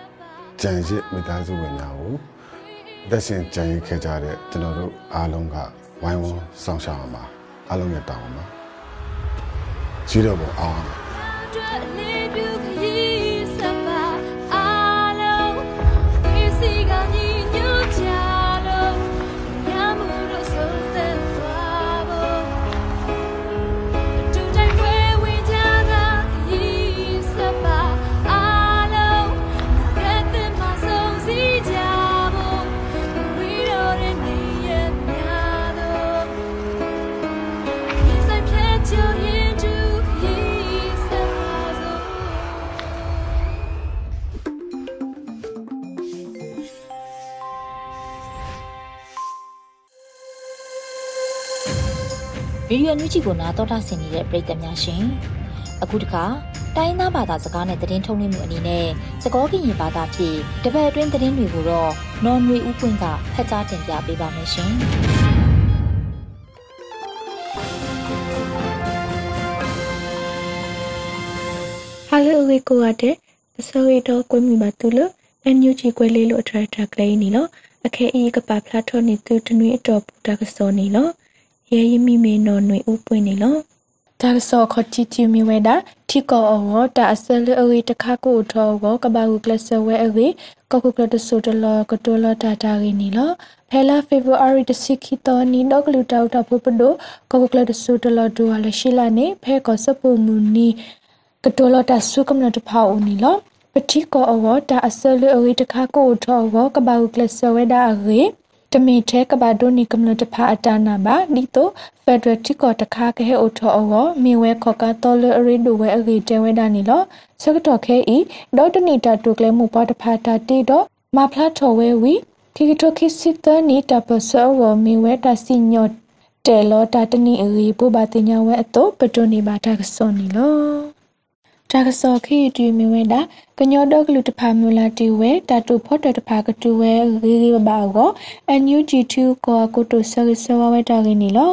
[0.61, 2.13] ကြံရစ်မိသားစုဝင်များကို
[3.09, 5.55] သက်ရှင်ကြံရစ်ခဲ့ကြတဲ့ကျွန်တော်တို့အားလုံးက
[6.03, 7.23] ဝိုင်းဝန်းဆောင်ရှောက်အောင်ပါ
[7.69, 8.45] အားလုံးရဲ့တောင်းပါ
[10.09, 10.95] ကြီးတော့ပေါ်အောင်ပါ
[52.71, 55.03] ရေဒီယိုညူချီကိုနာတော်တာဆင်နေတဲ့ပရိသတ်များရှင်
[55.83, 56.23] အခုတခါ
[56.75, 58.87] တိုင်းသားဘာသာစကားနဲ့သတင်းထုတ်လွှင့်မှုအနေနဲ့
[59.23, 61.91] စကောကရင်ဘာသာဖြင့်တပတ်အတွင်းသတင်းတွေကိုတော့
[62.25, 64.71] နော်နွေဦးပွင့်ကဖတ်ကြားတင်ပြပေးပါမယ်ရှင်
[72.09, 73.15] ဟာလေဝေကိုရတဲ့
[73.59, 75.11] အစိုးရတော့ကွေးမိပါသူလို့
[75.43, 77.49] အန်ယူချီကွေးလေးလို့အထရက်ထက်ကလေးနီနော်
[77.85, 81.11] အခဲအီကပါဖလာထော်နေသူတနွေအတော်ပူတာကစောနီနော်
[81.75, 83.55] ရဲရမိမေနော်နွေဥပွင့်နေလော
[84.21, 85.75] ဒါဆောခတိတီမီဝဲတာ
[86.09, 90.27] ထီကောအောတာအစလအဝေတခါကိုထောကိုကဘာဟုကလဆဝဲအဝေ
[90.71, 93.31] ကကုကလတဆူတလကတိုလတာတာရင်းနီလော
[93.69, 96.93] ဖဲလာဖေဗူအာရီတစီခီတောနီဒေါကလူတောက်တာဖုပဒို
[97.31, 100.67] ကကုကလတဆူတလဒူဝါလရှိလာနေဖဲကောစပူမူနီ
[101.43, 103.35] ကတိုလတာဆုကမနတဖောဦးနီလော
[103.73, 108.21] ပတိကောအောတာအစလအဝေတခါကိုထောကိုကဘာဟုကလဆဝဲတာအဝေ
[108.73, 111.67] တမီထဲကဘာဒိုနီကမ္လတဖာအတာနာပါဒီတို
[112.05, 117.01] ဖက်ဒရယ်တီကောတခါကဟဲအိုထောအောမေဝဲခောကတော်လအရီဒိုဝဲအဂီတဲဝဲဒါနီလော
[117.41, 118.17] စကတော်ခဲဤ
[118.57, 122.13] ဒေါတနီတာတုကလဲမှုပါတဖာတာတီတော့မဖလာထော်ဝဲဝီ
[122.55, 125.91] ခိကတိုခိစစ်တနီတပဆောဝမေဝဲတာစီညော့
[126.45, 130.90] တဲလောတာတနီအရီပိုဘာတင်ညာဝဲအတော့ပတိုနီဘာတာကစောနီလော
[131.71, 133.19] တာကစောခိတီမီဝဲတာ
[133.57, 136.91] ကညောတော့ကလူတဖာမြူလာတီဝဲတာတူဖော့တတဖာကတူဝဲ
[137.23, 138.09] ရီရီဘာကို
[138.61, 139.13] NUG2
[139.45, 141.51] ကိုကိုတိုဆရဆဝဝဲတာကင်းနီလော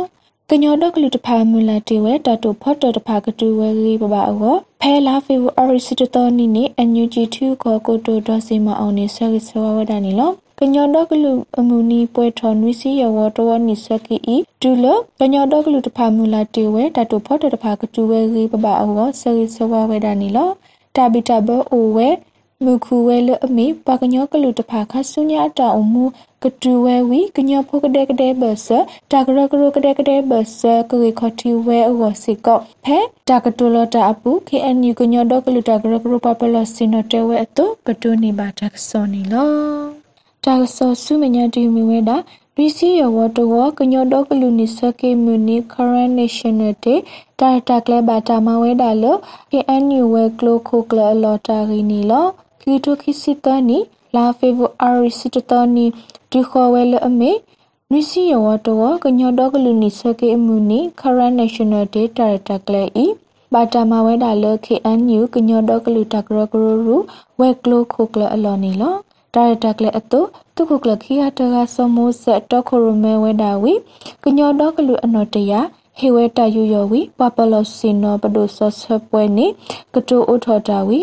[0.50, 10.30] ကညောတော့ကလူတဖာမြူလာတီဝဲတာတူဖော့တတဖာကတူဝဲရီဘာဘာကိုဖဲလာဖေဗူအရီစီတတော်နီနီ NUG2 ကိုကိုတိုဒေါ်စီမအောင်နေဆရဆဝဝဲတာနီလော
[10.62, 14.86] ကညောဒကလူအမူနီပွဲထော်နွီစီယဝတော်နိစကီဤဒူလ
[15.20, 20.50] ကညောဒကလူတဖာမူလာတေဝဲတတုဖောတတဖာကတူဝဲရီပပအောဆရီဆဝဝဲဒာနီလော
[20.96, 22.08] တာဘီတာဘောအိုဝဲ
[22.64, 26.04] မူခုဝဲလအမီပကညောကလူတဖာခဆုညာတောင်မူ
[26.42, 28.68] ကတူဝဲဝီကညောဖိုကတဲ့ကတဲ့ဘဆ
[29.10, 39.97] တာကရကရကတဲ့ကတဲ့ဘဆကရီခတီဝဲအောစီကောဖဲတာကတူလတာအပူ KNU ကညောဒကလူတာကရကရပပလစင်နတဲဝဲအတုကတူနေပါတက်စောနီလော
[40.44, 42.16] တာဆောဆုမညာတီမီဝဲတာ
[42.56, 46.98] ရီစီယဝတဝကညောဒကလူနိစကေမြူနီ current national day
[47.40, 49.04] တာတာကလဲဘာတာမဝဲတာလ
[49.50, 52.26] KNU ဝဲကလိုခိုကလလော်တာရီနီလော
[52.60, 53.78] ခီတိုခိစီတနီ
[54.14, 55.86] လာဖေဗူအာရီစီတတနီ
[56.30, 57.32] ဒီခေါ်ဝဲလအမေ
[57.90, 63.06] နွီစီယဝတဝကညောဒကလူနိစကေမြူနီ current national day တာတာကလဲဤ
[63.52, 66.96] ဘာတာမဝဲတာလ KNU ကညောဒကလူတကရကရရူ
[67.40, 68.94] ဝဲကလိုခိုကလအလော်နီလော
[69.38, 70.20] ဒါရတာကလေအတု
[70.56, 73.72] တုခုကလခိယတကစမိုးဆက်တော့ခရမဲဝဲတာဝီ
[74.24, 75.52] ကညောတော့ကလူအနော်တရ
[75.98, 79.46] ဟေဝဲတာယူယောဝီပပလောစင်နောပဒိုဆော့ဆပွဲနေ
[79.94, 81.00] ကတိုအိုထော်တာဝီ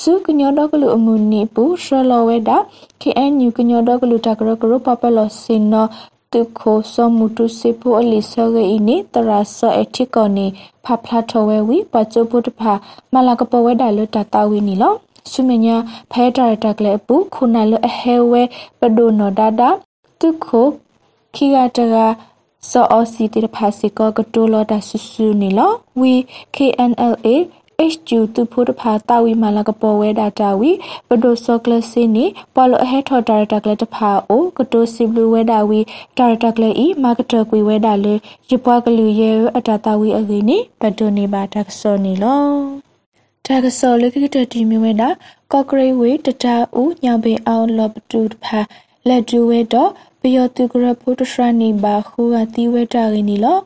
[0.00, 2.56] စုကညောတော့ကလူအမှုနိပူရှလောဝဲတာ
[3.02, 5.86] KNU ကညောတော့ကလူတကရကရပပလောစင်နော
[6.32, 10.46] တုခိုစမှုတုစေဖို့အလီဆောဂေဤနေတရာဆောအထီကောနေ
[10.84, 12.72] ဖဖလာထောဝဲဝီပချိုပုတဖာ
[13.12, 14.94] မလာကပဝဲတာလတတာဝီနီလော
[15.32, 15.76] ဆုမညာ
[16.12, 18.42] ဖဲဒါရတာကလေးပူခုနလအဟဲဝဲ
[18.80, 19.70] ပဒိုနော်ဒါဒါ
[20.20, 20.66] တုခို
[21.34, 21.96] ခီဂတက
[22.70, 26.12] စောအစီတီဖာစီကောကတိုလောဒါဆူဆူနီလော we
[26.54, 27.34] knla
[27.92, 30.70] HQ သူဖို့တဖာတာဝီမာလာကပေါ်ဝဲဒါတာဝီ
[31.08, 35.80] ပဒိုဆောကလစင်းနီပေါ်လိုအဟဲထော်ဒါရတာကလေးတဖာအိုကတိုစီဘလူဝဲဒါဝီ
[36.18, 38.14] ဒါရတာကလေးဤမာကတာကွေဝဲဒါလေ
[38.48, 42.85] ရပွားကလူရဲအတာတာဝီအကင်းနီပဒိုနေပါတက်ဆောနီလော
[43.46, 45.08] တာကစောလကိတတီမီဝဲတာ
[45.52, 48.60] ကော့ဂရိတ်ဝေတတာဦးညောင်ပင်အောင်လော့ပတူဖာ
[49.08, 53.58] လက်ဒူဝဲတော့ပယောတုကရဖုတရှရနီဘာခုကတီဝဲတာရင်းနီလော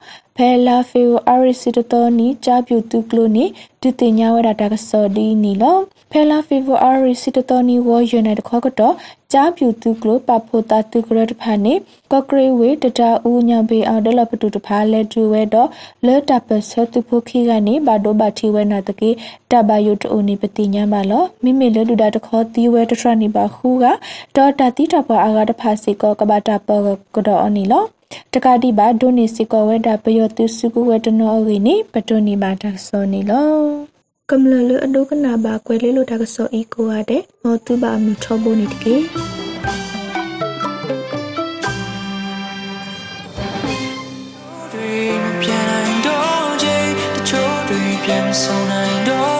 [0.43, 3.45] ဖဲလာဖေဝအာရီစီတတော်နီဂျာပြူတုကလိုနီ
[3.83, 5.79] တူတင်ညာဝဲတာတာကစောဒီနီလော
[6.11, 8.95] ဖဲလာဖေဗူအာရီစီတတော်နီဝေါ်ယူနိုက်တခေါကတော့
[9.33, 11.75] ကြားပြူသူကလိုပဖိုတာသူကရတဖာနေ
[12.13, 15.69] ကော့ဂရိတ်ဝေတတာဦးညာပေအောင်ဒလပတူတဖာလက်တူဝဲတော့
[16.07, 19.11] လဲတပဆသူဖိုခိကနေဘာဒိုဘာတီဝဲနာတကေ
[19.51, 23.85] တဘယုတိုနေပတိညာမလောမိမိလဲလူတာတခေါတီဝဲတထရနေပါခူက
[24.37, 26.69] ဒေါ်တာတိတပအာဂတဖာစီကောကဘာတာပ
[27.15, 27.85] ကတော့အနီလော
[28.33, 33.51] တကတိပါဒိုနေစီကောဝဲတာပယောသူစုကူဝဲတနောအဝိနေပတိုနေပါတဆောနေလော
[34.31, 38.97] ကမ္လလအဒုကနာဘာကွယ်လေးလိုတာကစောဤကိုရတဲ့မောသူဘာမီထောဘိုနေတကေ
[48.05, 49.40] ပြန်ဆုံးနိုင်တော့ချိန်